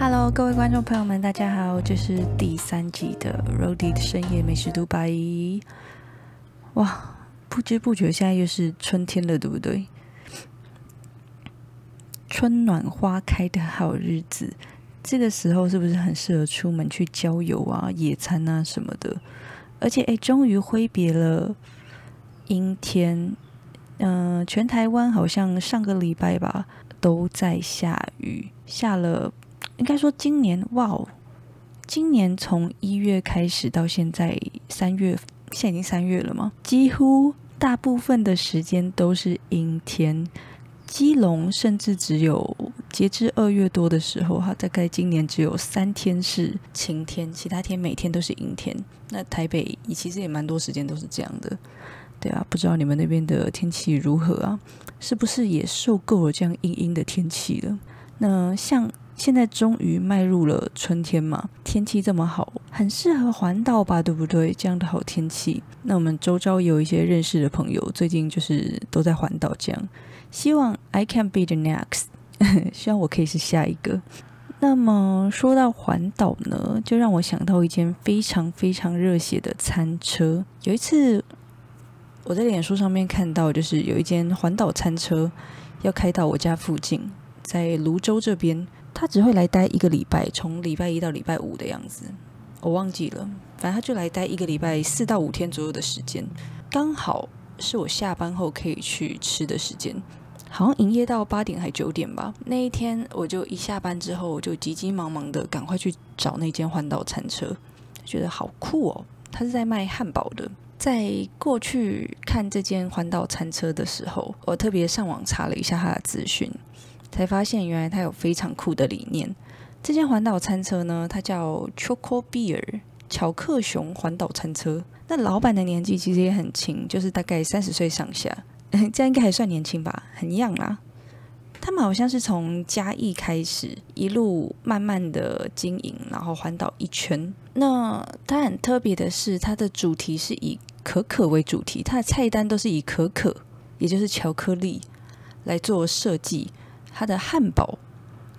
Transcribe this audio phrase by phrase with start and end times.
[0.00, 5.10] Hello，各位观众朋友们，大家好，这是第三季的 Rody 的深夜美食独白。
[6.74, 7.16] 哇，
[7.48, 9.88] 不知不觉现在又是春天了，对不对？
[12.30, 14.54] 春暖花开的好日子，
[15.02, 19.20] 这个时候是不是很适合出门去郊游啊、野餐啊什么的？
[19.80, 21.56] 而且，哎，终于挥别了
[22.46, 23.34] 阴天。
[23.98, 26.68] 嗯，全台湾好像上个礼拜吧
[27.00, 29.32] 都在下雨，下了。
[29.78, 31.08] 应该说，今年哇哦，
[31.86, 34.38] 今年从一月开始到现在
[34.68, 35.16] 三月，
[35.52, 36.52] 现在已经三月了吗？
[36.62, 40.28] 几乎大部分的时间都是阴天。
[40.86, 42.56] 基隆甚至只有
[42.90, 48.74] 截至二月多的时候，哈，大概今年只有三天是晴天，其他天每天都是阴天。
[49.10, 51.56] 那台北其实也蛮多时间都是这样的，
[52.18, 54.58] 对啊，不知道你们那边的天气如何啊？
[54.98, 57.78] 是不是也受够了这样阴阴的天气了？
[58.18, 58.90] 那像。
[59.18, 64.54] 现在终于迈入了春天嘛，天气这么好，很适合环岛吧，对不对？
[64.54, 69.88] 这样的好天气，那我们周遭有一些认识的朋友，最近就是都在环岛，这样。
[70.30, 72.04] 希望 I can be the next，
[72.72, 74.00] 希望我可以是下一个。
[74.60, 80.44] 那么说到环岛呢，就让我想到一间非常非常热血的餐车。
[80.62, 81.24] 有一次
[82.22, 85.30] 我在脸书上面看到，就是有一间环岛餐车
[85.82, 87.10] 要开到我家附近，
[87.42, 88.66] 在泸州这边。
[89.00, 92.02] 他只会来待一个礼拜，从礼拜一到礼拜五的样子，
[92.60, 93.30] 我忘记了。
[93.56, 96.26] 反正他就来待一个礼拜，四到五天左右的时间，
[96.68, 97.28] 刚好
[97.60, 99.94] 是我下班后可以去吃的时间。
[100.50, 102.34] 好像营业到八点还九点吧。
[102.46, 107.56] 那一天我就一下班之后，我就急急忙忙的赶快去找那间环岛餐车，
[108.04, 109.04] 觉得好酷哦！
[109.30, 110.50] 他是在卖汉堡的。
[110.76, 116.50] 在过去看这间环岛餐车的时候，我特别上网查了一下他的资讯。
[117.10, 119.34] 才发现原来它有非常酷的理念。
[119.82, 124.84] 这间环岛餐车呢，它叫 Choco Beer 巧克熊环岛餐车。
[125.06, 128.44] 那老板的年纪其实也很轻，就是大概三十岁上下，
[128.92, 130.78] 这样应该还算年轻吧，很 young 啦。
[131.60, 137.34] 他们好像是从嘉义开始，一路慢慢的经营，然后环岛一圈。
[137.54, 143.34] 那它很特别的是，它的主题是以可可为主题，它的菜单都是以可可，
[143.78, 144.80] 也就是巧克力
[145.44, 146.50] 来做设计。
[146.92, 147.78] 它的汉堡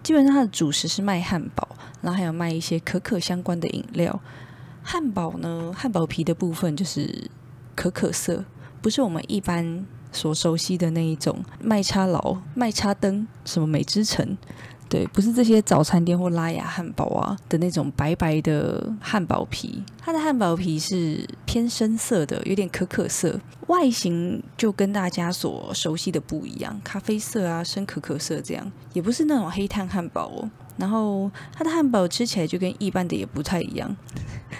[0.02, 1.68] 基本上它的主食是卖汉堡，
[2.02, 4.20] 然后还有卖一些可可相关的饮料。
[4.82, 7.30] 汉堡呢，汉堡皮的部分就是
[7.76, 8.46] 可可色，
[8.82, 14.38] 不是我们一般所熟悉的那一种麦叉劳、麦叉登什么美之城。
[14.90, 30.50] 对，不是这些早餐店或拉雅汉堡啊的那种白白的汉堡皮，它的汉堡皮是偏深色的，有点可可色，外形就跟大家所熟悉的不一样，咖啡色啊，深可可色这样，也不是那种黑炭汉堡哦。
[30.78, 33.96] 然后它的汉堡吃起来就跟一般的也不太一样，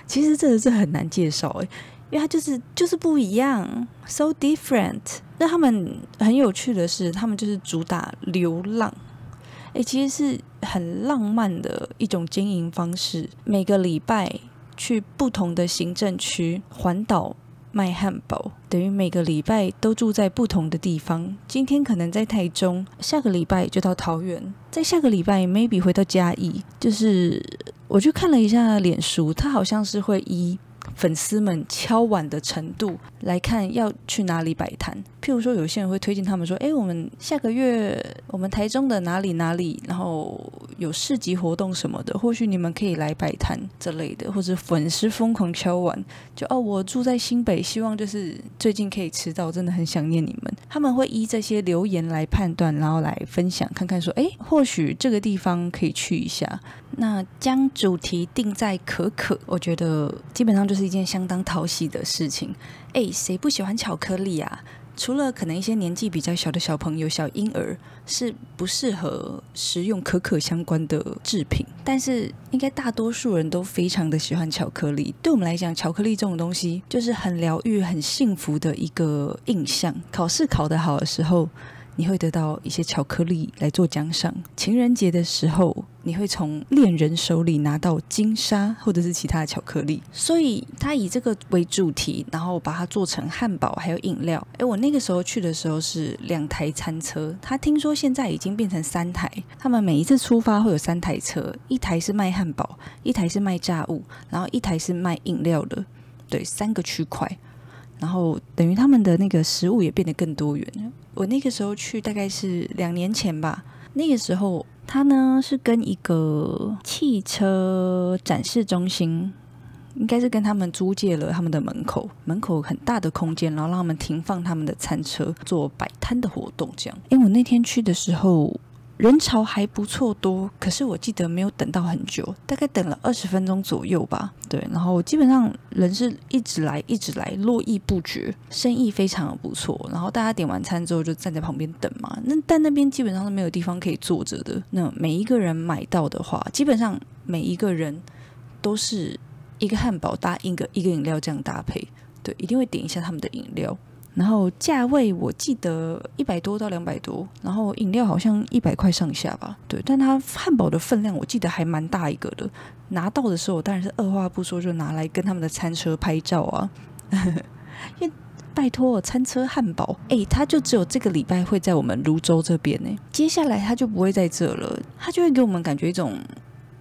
[0.06, 1.68] 其实这个是很难介绍诶，
[2.12, 5.00] 因为它就是就是不一样，so different。
[5.40, 8.94] 那他们很有趣的是，他们就是主打流浪。
[9.74, 13.30] 诶，其实是很浪漫的一种经营方式。
[13.44, 14.40] 每个礼拜
[14.76, 17.36] 去不同的行政区环岛
[17.72, 21.38] 卖汉堡，等于每个礼拜都住在不同的地方。
[21.48, 26.64] 今天可能在台中，下个礼拜就到桃园，在下个礼拜 maybe 回到嘉义。
[26.80, 27.44] 就是
[27.88, 30.58] 我去看了一下脸书，他好像是会依。
[30.96, 34.98] 粉丝们敲碗的程度来看，要去哪里摆摊？
[35.22, 40.42] 譬如说，有些人会推荐他们说：“哎，我们下个月我们台中的哪里哪里，然后
[40.78, 50.54] 有市集活动什么的，或许你们可以来摆摊之类的。”或者粉丝疯狂敲碗，就哦，我住在新北，希望就是最近可以吃到，真的很想念你们。
[50.70, 56.60] 他们会依这些留言来判断，然后来分享，看看说：“哎，或许这个地方可以去一下。”
[56.98, 62.54] 那将主题定在可可，我觉得基本上就是一件相当讨喜的事情。
[62.94, 64.64] 哎，谁不喜欢巧克力啊？
[64.98, 75.16] 除了可能一些年纪比较小的小朋友、小婴儿是不适合食用可可相关的制品，但是应该大多数人都非常的喜欢巧克力。
[75.22, 79.96] 对我们来讲，巧克力这种东西就是很疗愈、很幸福的一个印象。
[80.12, 81.48] 考试考得好的时候。
[82.00, 84.34] 你会得到一些巧克力来做奖赏。
[84.56, 90.02] 情人节的时候，你会从恋人手里拿到金沙或者是其他的巧克力。
[90.10, 94.48] 所以，他以这个为主题，然后把它做成汉堡还有饮料。
[94.60, 99.30] 诶，我那个时候去的时候是两台餐车，他听说现在已经变成三台。
[99.58, 105.84] 他们每一次出发会有三台车，一台是卖汉堡，一台是卖炸物，然后一台是卖饮料的。
[106.30, 107.38] 对，三个区块。
[108.00, 110.94] 然后等于他们的那个食物也变得更多元。
[111.14, 113.64] 我那个时候去大概是两年前吧，
[113.94, 119.34] 那个时候他呢是跟一个汽车展示中心。
[119.96, 126.72] 应该是跟他们租借了他们的门口，门口很大的空间，然后让他们停放他们的餐车，做摆摊的活动。
[126.78, 128.56] 这样，因为我那天去的时候
[129.00, 134.34] 人潮还不错多，可是我记得没有等到很久，大概等了二十分钟左右吧。
[134.50, 139.90] 对，然后基本上人是一直来，一直来，络绎不绝，生意非常的不错。
[139.90, 142.20] 然后大家点完餐之后就站在旁边等嘛。
[142.26, 144.62] 那但那边基本上是没有地方可以坐着的。
[144.72, 148.02] 那每一个人买到的话，基本上每一个人
[148.62, 149.20] 都是。
[149.62, 151.86] 一个汉堡搭一个一个饮料这样搭配，
[152.24, 153.78] 对，一定会点一下他们的饮料。
[154.16, 159.58] 然后价位我记得一百多到两百多，然后饮料好像一百块上下吧。
[159.68, 162.50] 对，但它汉堡的分量我记得还蛮大一个的。
[162.90, 166.70] 拿到的时候我当然是二话不说就拿来跟他们的餐车拍照啊。
[168.00, 168.12] 因为
[168.54, 172.90] 拜托，餐车汉堡，哎，它就只有这个礼拜会在我们泸州这边呢。
[173.12, 176.18] 接下来它就不会在这了，它就会给我们感觉一种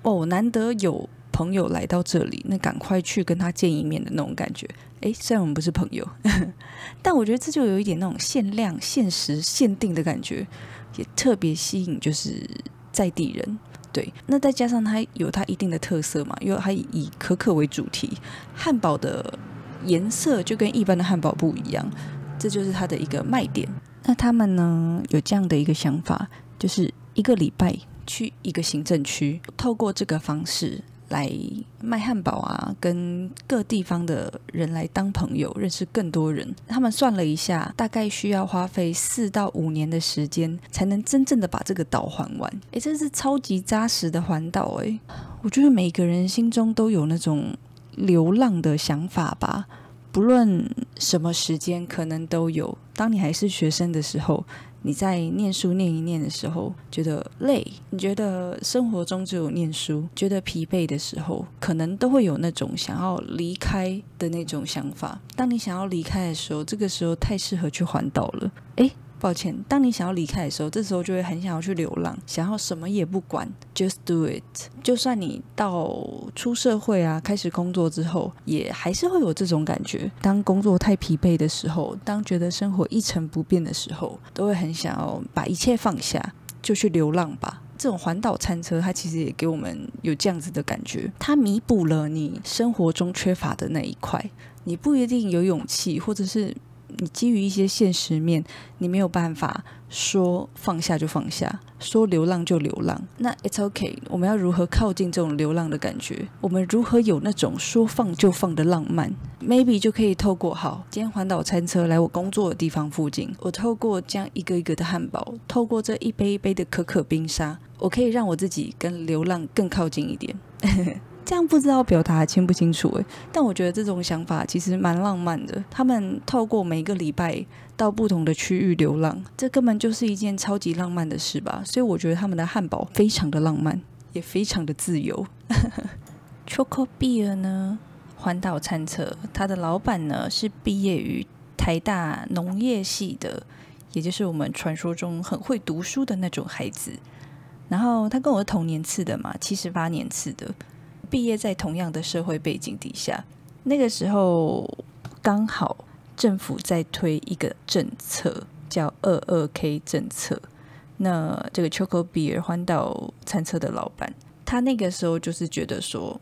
[0.02, 1.08] 哦，难得有。
[1.30, 4.68] 朋友来到这里，那赶快去跟他见一面的那种感觉。
[5.00, 6.06] 诶，虽然我们不是朋友，
[7.02, 10.46] 但我觉得这就有一点那种限量、限时、限定的感觉，
[10.96, 12.48] 也特别吸引就是
[12.92, 13.58] 在地人。
[13.92, 18.12] 对，那再加上它有它一定的特色嘛，因为它以可可为主题，
[18.54, 19.38] 汉堡的
[19.84, 21.90] 颜色就跟一般的汉堡不一样，
[22.38, 23.66] 这就是它的一个卖点。
[24.04, 26.28] 那他们呢有这样的一个想法，
[26.58, 30.82] 就是一个礼拜去一个行政区，透过这个方式。
[31.08, 31.30] 来
[31.80, 36.54] 卖汉堡啊，跟各地方的人来当朋友，认识更多人。
[36.66, 42.60] 他们算了一下，大概需要花费四到五年的时间，才能真正的把这个岛还完。
[42.72, 45.00] 诶，这是超级扎实的环岛诶，
[45.42, 47.56] 我觉得每个人心中都有那种
[47.96, 49.66] 流浪的想法吧，
[50.12, 52.76] 不论什么时间，可能都有。
[52.94, 54.44] 当你还是学生的时候。
[54.88, 65.20] 你在念书念一念的时候觉得累，你觉得生活中只有念书，觉得疲惫的时候，可能都会有那种想要离开的那种想法。
[65.36, 68.50] 当你想要离开的时候，这个时候太适合去环岛了。
[68.76, 74.42] 诶，抱歉，当你想要离开的时候，这时候就会很想要去流浪，想要什么也不管，just do it。
[74.82, 76.00] 就算你到
[76.34, 80.10] 出社会啊，开始工作之后，也还是会有这种感觉。
[80.22, 87.62] 当工作太疲惫的时候，当觉得生活一成不变的时候，都会很想要把一切放下，就去流浪吧。
[87.76, 94.30] 这种环岛餐车，它其实也给我们有这样子的感觉，它弥补了你生活中缺乏的那一块。
[94.64, 96.54] 你不一定有勇气，或者是。
[96.98, 98.44] 你基于一些现实面，
[98.78, 103.00] 你没有办法说放下就放下，说流浪就流浪。
[103.18, 106.28] 那 it's okay，我们要如何靠近这种流浪的感觉？
[106.40, 120.36] 我们如何有那种说放就放的浪漫？Maybe 就可以透过好，今天环岛餐车来我工作的地方附近，我透过这样一个一个的汉堡，透过这一杯一杯的可可冰沙，我可以让我自己跟流浪更靠近一点。
[121.28, 125.62] 这样不知道表达清不清楚诶，但我觉得这种想法其实蛮浪漫的。
[125.70, 127.44] 他们透过每一个礼拜
[127.76, 131.62] 到不同的区域流浪，这根本就是一件超级浪漫的事吧。
[131.66, 133.78] 所以我觉得他们的汉堡非常的浪漫，
[134.14, 135.26] 也非常的自由。
[136.48, 137.78] Choco Beer 呢，
[138.16, 141.26] 环岛餐车，他的老板呢是毕业于
[141.58, 143.42] 台大农业系的，
[143.92, 146.92] 也就是我们传说中很会读书的那种孩子。
[147.68, 150.54] 然后他跟我同年次的嘛，七十八年次的。
[151.10, 153.24] 毕业在同样的社会背景底下，
[153.64, 154.68] 那个时候
[155.22, 155.84] 刚好
[156.16, 160.40] 政府在推一个政策，叫二二 K 政策。
[160.98, 164.12] 那这个 Choco Beer 环岛餐车的老板，
[164.44, 166.20] 他那个时候就是觉得说，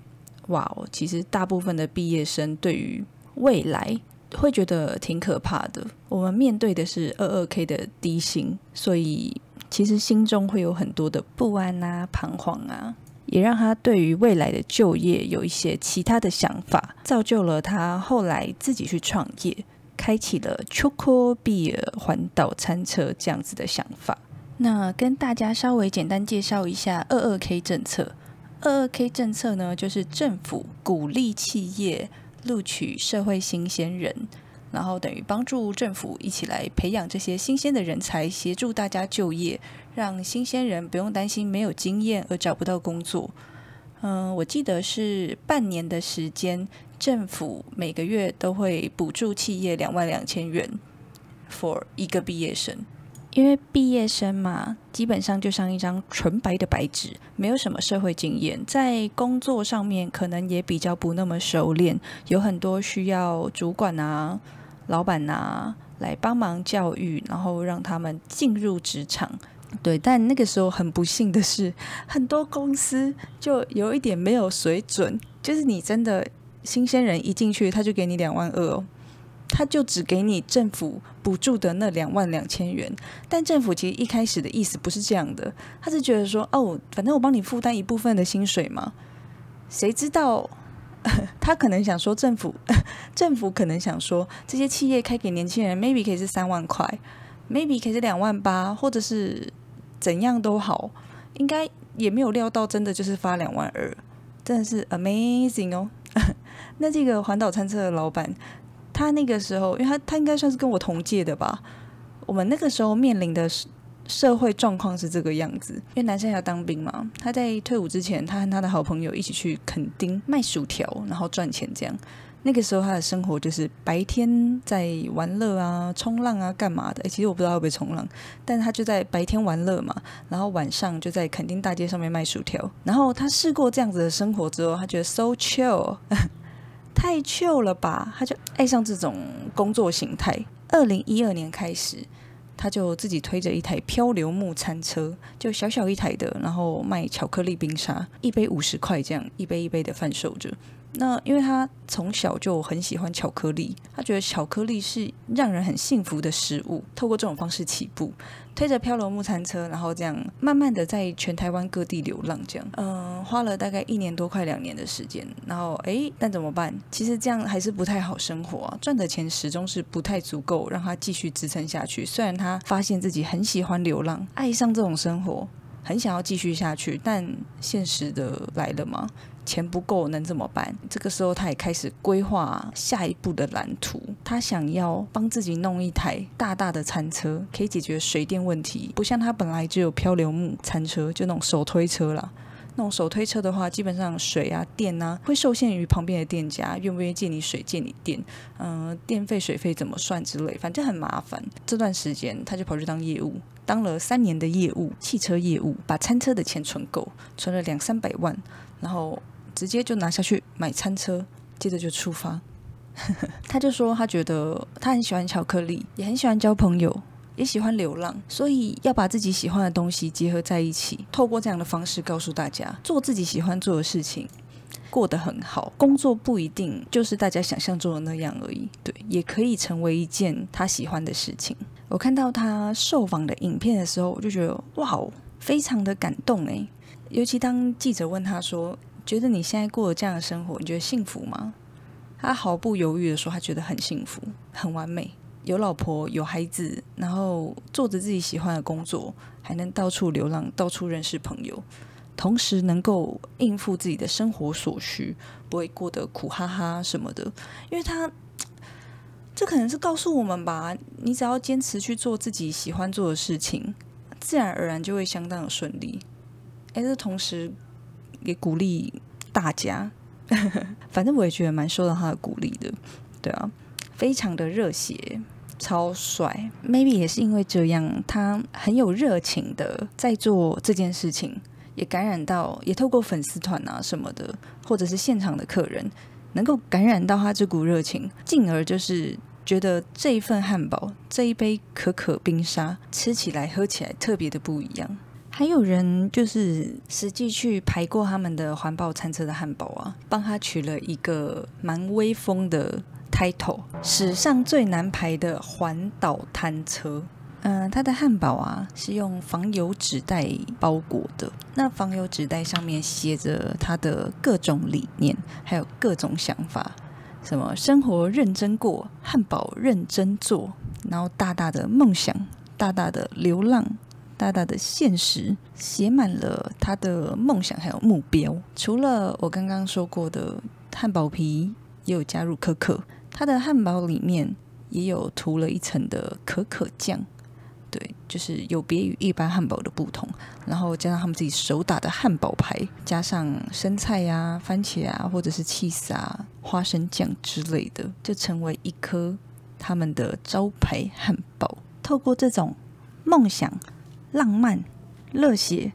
[0.48, 3.02] 哇哦，其实大部分的毕业生对于
[3.36, 3.98] 未来
[4.36, 5.86] 会觉得挺可怕的。
[6.08, 9.40] 我们面对的是二二 K 的低薪，所以
[9.70, 12.94] 其实心中会有很多的不安啊、彷徨啊。
[13.26, 19.56] 也让他对于未来的就业有一些其他的想法，造就了他后来自己去创业，
[19.96, 24.18] 开启了 Choco Beer 环岛餐车这样子的想法。
[24.58, 28.12] 那跟大家稍微简单介绍一下二二 K 政策。
[28.62, 32.08] 二二 K 政策呢，就是政府鼓励企业
[32.44, 34.28] 录取社会新鲜人。
[34.72, 39.58] 然后等于帮助政府一起来培养这些新鲜的人才，协助大家就业，
[39.96, 43.30] 让新鲜人不用担心没有经验而找不到工作。
[44.02, 50.78] 嗯，我记得是半年的时间，政府每个月都会补助企业两万两千元
[51.50, 52.76] ，for 一个毕业生。
[53.32, 61.98] 因为毕业生嘛，基本上就像一张纯白的白纸，没有什么社会经验，在工作上面可能也比较不那么熟练，
[62.28, 64.38] 有很多需要主管啊。
[64.88, 69.28] 老板啊，来帮忙教育，然后让他们进入职场，
[69.82, 71.72] 对，但那个时候很不幸的是，
[72.06, 76.26] 很多公司就有一点没有水准，就是你真的
[76.62, 78.84] 新鲜人一进去，他就给你两万二哦。
[79.48, 82.92] 他就只给你政府补助的那两万两千元，
[83.28, 88.92] 但政府其实一开始的意思不是这样的，他是觉得说，哦，反正我帮你负担一部分的薪水嘛。
[89.68, 90.50] 谁知道
[91.40, 92.54] 他可能想说，政府
[93.14, 96.98] 政府可能想说，这些企业开给年轻人，maybe 可以是三万块
[97.50, 99.52] ，maybe 可以是两万八，或者是
[100.00, 100.90] 怎样都好，
[101.34, 103.96] 应该也没有料到真的就是发两万二，
[104.44, 105.88] 真的是 amazing 哦。
[106.78, 108.34] 那这个环岛餐车的老板。
[108.98, 111.62] 他那个时候，因为他他应该算是跟我同届的吧。
[112.24, 113.46] 我们那个时候面临的
[114.08, 117.10] 社会状况是这个样子，因为男生要当兵嘛。
[117.18, 121.68] 他在退伍之前，他和他的好朋友一起去垦丁卖薯条，然后赚钱。
[121.74, 121.94] 这样，
[122.46, 127.02] 那个时候他的生活就是白天在玩乐啊、冲浪啊、干嘛的。
[127.08, 128.06] 其实我不知道会不会冲浪，
[128.44, 129.92] 但他就在白天玩乐嘛，
[130.28, 132.70] 然后晚上就在垦丁大街上面卖薯条。
[132.84, 135.96] 然后他试过这样子的生活之后，他觉得 so chill。
[136.94, 138.14] 太 chill 了吧！
[138.16, 139.14] 他就爱上这种
[139.54, 140.34] 工作形态。
[140.68, 141.98] 二零一二年开始，
[142.56, 150.50] 他就自己推着一台漂流木餐车，就小小一台的，然后卖巧克力冰沙，一杯五十块这样，一杯一杯的贩售着。
[150.98, 156.82] 那因为他从小就很喜欢巧克力，他觉得巧克力是让人很幸福的食物。
[156.94, 158.12] 透过这种方式起步，
[158.54, 165.26] 推着漂流木餐车，然后这样慢慢的在全台湾各地流浪，这样，嗯，花了大概一年多快两年的时间。
[165.46, 166.74] 然后，诶，但怎么办？
[166.90, 172.06] 其实这样还是不太好生活啊，赚的钱始终是不太足够让他继续支撑下去。
[172.06, 175.46] 虽然他发现自己很喜欢流浪，爱上这种生活。
[175.82, 177.24] 很想要继续下去，但
[177.60, 179.08] 现实的来了吗？
[179.46, 180.76] 钱不够能怎么办？
[180.90, 184.02] 这个时候，他也开始规划下一步的蓝图。
[184.24, 188.90] 他想要帮自己弄一台大大的餐车，可以解决水电问题。
[188.96, 192.32] 不像他本来就有漂流木餐车，就那种手推车了。
[192.78, 198.22] 那种手推车的话，基本上水啊、电啊会受限于旁边的店家愿不愿意借你水、借你电，
[198.58, 201.42] 嗯，电费、水费怎么算之类，反正很麻烦。
[201.64, 208.36] 这段时间他就跑去当业务，当了三年的业务，汽车业务，把餐车的钱存够，存了两三百万，
[208.82, 209.22] 然后
[209.56, 211.26] 直接就拿下去买餐车，
[211.58, 212.40] 接着就出发。
[213.48, 217.02] 他就说他觉得他很喜欢巧克力，也很喜欢交朋友。
[217.34, 224.26] 也喜欢流浪，所以要把自己喜欢的东西结合在一起，透过这样的方式告诉大家，做自己喜欢做的事情，
[224.88, 225.70] 过得很好。
[225.76, 231.54] 工作不一定就是大家想象中的那样而已，对，也可以成为一件他喜欢的事情。
[231.90, 234.98] 我看到他受访的影片的时候，我就觉得哇，
[235.38, 236.66] 非常的感动诶。
[237.10, 241.54] 尤其当记者问他说：“觉得你现在过的这样的生活，你觉得幸福吗？”
[242.18, 244.20] 他毫不犹豫的说：“他觉得很幸福，
[244.52, 245.12] 很完美。”
[245.44, 251.62] 有老婆有孩子，然后做着自己喜欢的工作，还能到处流浪，到处认识朋友，
[252.16, 255.14] 同时能够应付自己的生活所需，
[255.48, 257.32] 不会过得苦哈哈什么的。
[257.70, 258.10] 因为他
[259.36, 263.72] 这可能是告诉我们吧，你只要坚持去做自己喜欢做的事情，
[264.18, 266.00] 自然而然就会相当的顺利。
[266.72, 267.52] 哎，这同时
[268.26, 268.92] 也鼓励
[269.32, 269.90] 大家，
[270.90, 272.70] 反正我也觉得蛮受到他的鼓励的，
[273.22, 273.50] 对啊，
[273.94, 275.22] 非常的热血。
[275.58, 281.40] 超帅，maybe 也是因为这样，他很有热情的在做这件事情，
[281.74, 284.34] 也感染到，也透过粉丝团啊什么的，
[284.66, 285.90] 或者是现场的客人，
[286.34, 294.98] 能够感染到他这股热情，进而就是觉得这一份汉堡，这一杯可可冰沙，吃起来喝起来特别的不一样。
[295.38, 302.82] 还有人就是实际去排过他们的环保餐车的汉堡啊，帮他取了一个蛮威风的。
[303.12, 307.02] title 史上最难排的环岛摊车，
[307.42, 310.26] 嗯，它的汉堡啊是用防油纸袋
[310.58, 311.30] 包裹的。
[311.54, 315.14] 那防油纸袋上面写着它的各种理念，
[315.44, 316.72] 还有各种想法，
[317.22, 320.52] 什么生活认真过，汉堡认真做，
[320.90, 322.14] 然后大大的梦想，
[322.58, 323.64] 大大的流浪，
[324.16, 328.34] 大大的现实，写满了他的梦想还有目标。
[328.54, 330.42] 除了我刚刚说过的
[330.74, 331.52] 汉堡皮，
[331.84, 332.82] 也有加入可可。
[333.10, 334.34] 他的汉堡里面
[334.70, 337.04] 也有涂了一层的可可酱，
[337.70, 340.08] 对，就是有别于一般汉堡的不同。
[340.46, 349.16] 然后加上他们自己手打的汉堡排，加上生菜呀、番茄啊，或者是 cheese 啊、花生酱之类的，就成为一颗
[349.58, 351.58] 他们的招牌汉堡。
[351.82, 352.54] 透过这种
[353.04, 353.50] 梦想、
[354.16, 354.64] 浪漫、
[355.12, 355.72] 热血，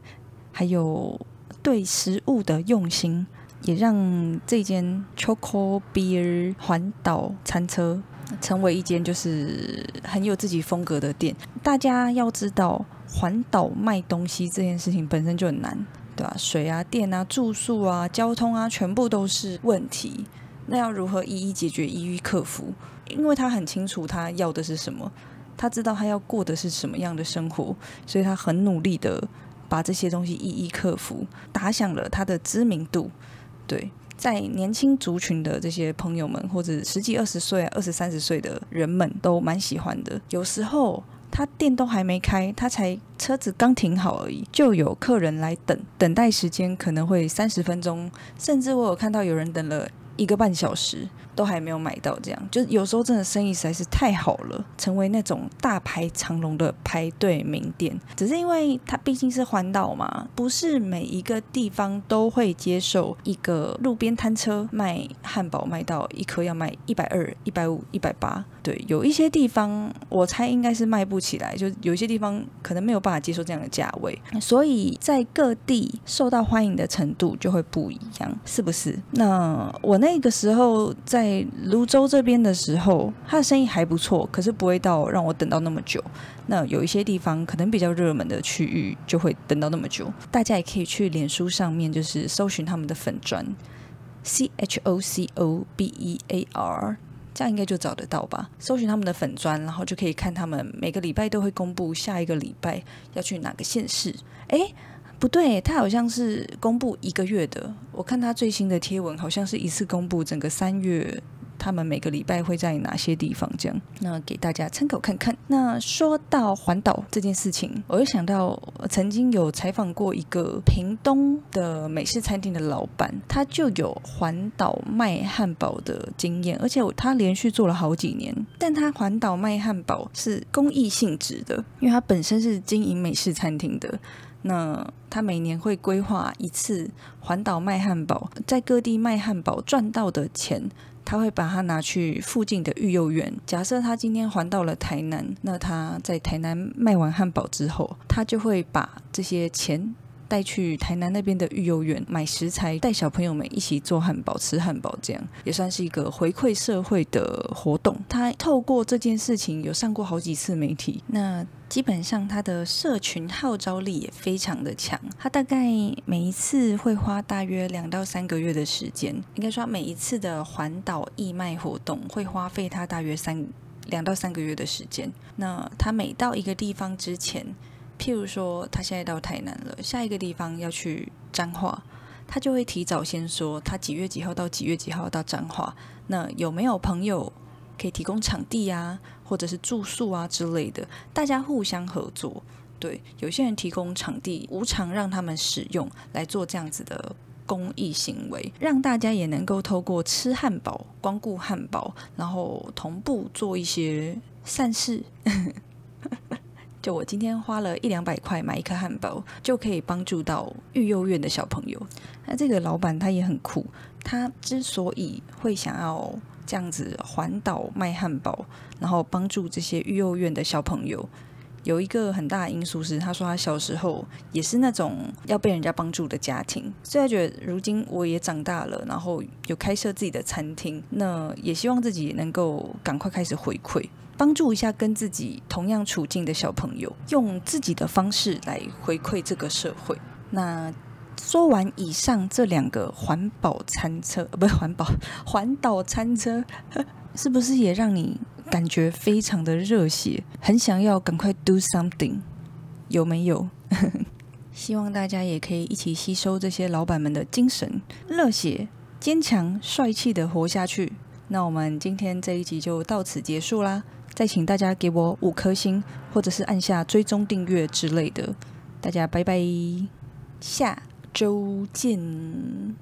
[0.50, 1.18] 还有
[1.62, 3.26] 对食物的用心。
[3.64, 8.02] 也让这间 Choco Beer 环岛餐车
[8.40, 11.36] 成为一间就是很有自己风格的店。
[11.62, 16.34] 大家要知道，环岛卖东西这件事情本身就很难，对吧？
[16.36, 20.24] 水啊、电啊、住宿啊、交通啊，全部都是问题。
[20.66, 22.72] 那要如何一一解决、一一克服？
[23.06, 25.12] 因为他很清楚他要的是什么，
[25.62, 27.72] 他知道他要过的是什么样的生活，
[28.04, 29.22] 所以他很努力的
[29.68, 33.08] 把这些东西一一克服，打响了他的知名度。
[33.68, 40.20] 对，在年轻族群的这些朋友们，或者十几、二十岁、二十三十岁的人们，都蛮喜欢的。
[40.30, 41.00] 有时候
[41.30, 51.08] 他店都还没开，他才车子刚停好而已，就有客人来等，等待时间可能会三十分钟，甚至我有看到有人等了一个半小时。
[51.34, 57.98] 都还没有买到，这样就是有时候真的生意实在是太好了，成为那种大排长龙的排队名店。
[58.16, 68.44] 只是因为它毕竟是环岛嘛，不是每一个地方都会接受一个路边摊车卖汉堡卖到一颗要卖一百二、一百五、一百八。
[68.62, 78.96] 对，有一些地方我猜应该是卖不起来，就有一些地方可能没有办法接受这样的价位，所以在各地受到欢迎的程度就会不一样，是不是？
[79.12, 86.02] 那我那个时候在泸州这边的时候，他的生意还不错，可是不会到让我等到那么久。
[86.46, 90.12] 那有一些地方可能比较热门的区域就会等到那么久。
[90.30, 93.46] 大家也可以去脸书上面就是搜寻他们的粉砖
[94.22, 96.96] ，C H O C O B E A R。
[97.34, 98.50] 这样应该就找得到吧？
[98.58, 102.84] 搜寻他们的粉砖，然后就可以看他们每个礼拜都会公布下一个礼拜
[103.14, 104.14] 要去哪个县市。
[104.48, 104.74] 诶，
[105.22, 107.72] 不对，他好像是公布一个月的。
[107.92, 111.22] 我看他最新的贴文，好像是一次公布整个三月。
[111.60, 113.48] 他们每个礼拜会在哪些地方？
[113.56, 115.36] 这样，那给大家参考看看。
[115.46, 118.60] 那说到环岛这件事情，我又想到
[118.90, 128.34] 曾经有采访过一个屏东的美式餐厅的老板，他就有环岛卖汉堡的经验，而且他连续做了好几年。
[128.58, 134.00] 但他环岛卖汉堡是公益性质的，因为他本身是经营美式餐厅的。
[134.42, 140.70] 那他每年会规划一次环岛卖汉堡，在各地卖汉堡赚到的钱。
[141.04, 143.34] 他会把它拿去附近的育幼院。
[143.44, 149.96] 假设他今天还到了台南，那他在台南卖完汉堡之后，他就会把这些钱
[150.28, 157.96] 带去台南那边的育幼院买食材，带小朋友们一起做汉堡、吃汉堡，这样也算是一个回馈社会的活动。
[158.08, 161.02] 他透过这件事情有上过好几次媒体。
[161.08, 165.00] 那基本上，他的社群号召力也非常的强。
[165.18, 165.64] 他大概
[166.04, 173.46] 每一次会花大约两到三个月的时间，应该说每一次的环岛义卖活动会花费他大约三
[173.86, 175.10] 两到三个月的时间。
[175.36, 177.56] 那他每到一个地方之前，
[177.98, 181.82] 譬如说他现在到台南了，下一个地方要去彰化，
[182.28, 185.74] 他就会提早先说他几月几号到几月几号到彰化。
[186.08, 187.32] 那有没有朋友？
[187.80, 189.00] 可以提供场地啊，
[189.32, 192.42] 或者是住宿啊之类的，大家互相合作。
[192.78, 197.16] 对，有些人提供场地，无偿让他们使用来做这样子的
[197.46, 204.14] 公益行为，让大家也能够透过吃汉堡、光顾汉堡，然后同步做一些
[204.44, 205.02] 善事。
[206.82, 211.80] 就我今天花了一两百块买一颗汉堡，就可以帮助到育幼院的小朋友。
[212.26, 213.64] 那这个老板他也很酷，
[214.04, 216.12] 他之所以会想要。
[216.46, 218.44] 这样子环岛卖汉堡，
[218.80, 221.08] 然后帮助这些育幼院的小朋友，
[221.64, 239.96] 有一个很大的因素是，他说他小时候也是那种要被人家帮助的家庭，所以他觉得如今我也长大了，然后有开设自己的餐厅，那也希望自己能够赶快开始回馈，帮助一下跟自己同样处境的小朋友，用自己的方式来回馈这个社会。
[240.30, 240.72] 那。
[241.24, 244.84] 说完以上这两个环保餐车， 不是环保
[245.24, 246.44] 环岛餐车，
[247.14, 252.18] 是不是也让你感觉非常的热血，很想要赶快 do something？
[252.88, 253.48] 有没有？
[254.52, 258.68] 希望大家也可以一起吸收这些老板们的精神，热血、
[259.00, 260.92] 坚强、帅气的活下去。
[261.28, 263.84] 那我们今天这一集就到此结束啦！
[264.12, 265.82] 再请大家给我五颗星，
[266.12, 268.34] 或者是按下追踪订阅之类的。
[268.82, 269.40] 大家拜拜，
[270.40, 270.82] 下。
[271.12, 272.74] 周进。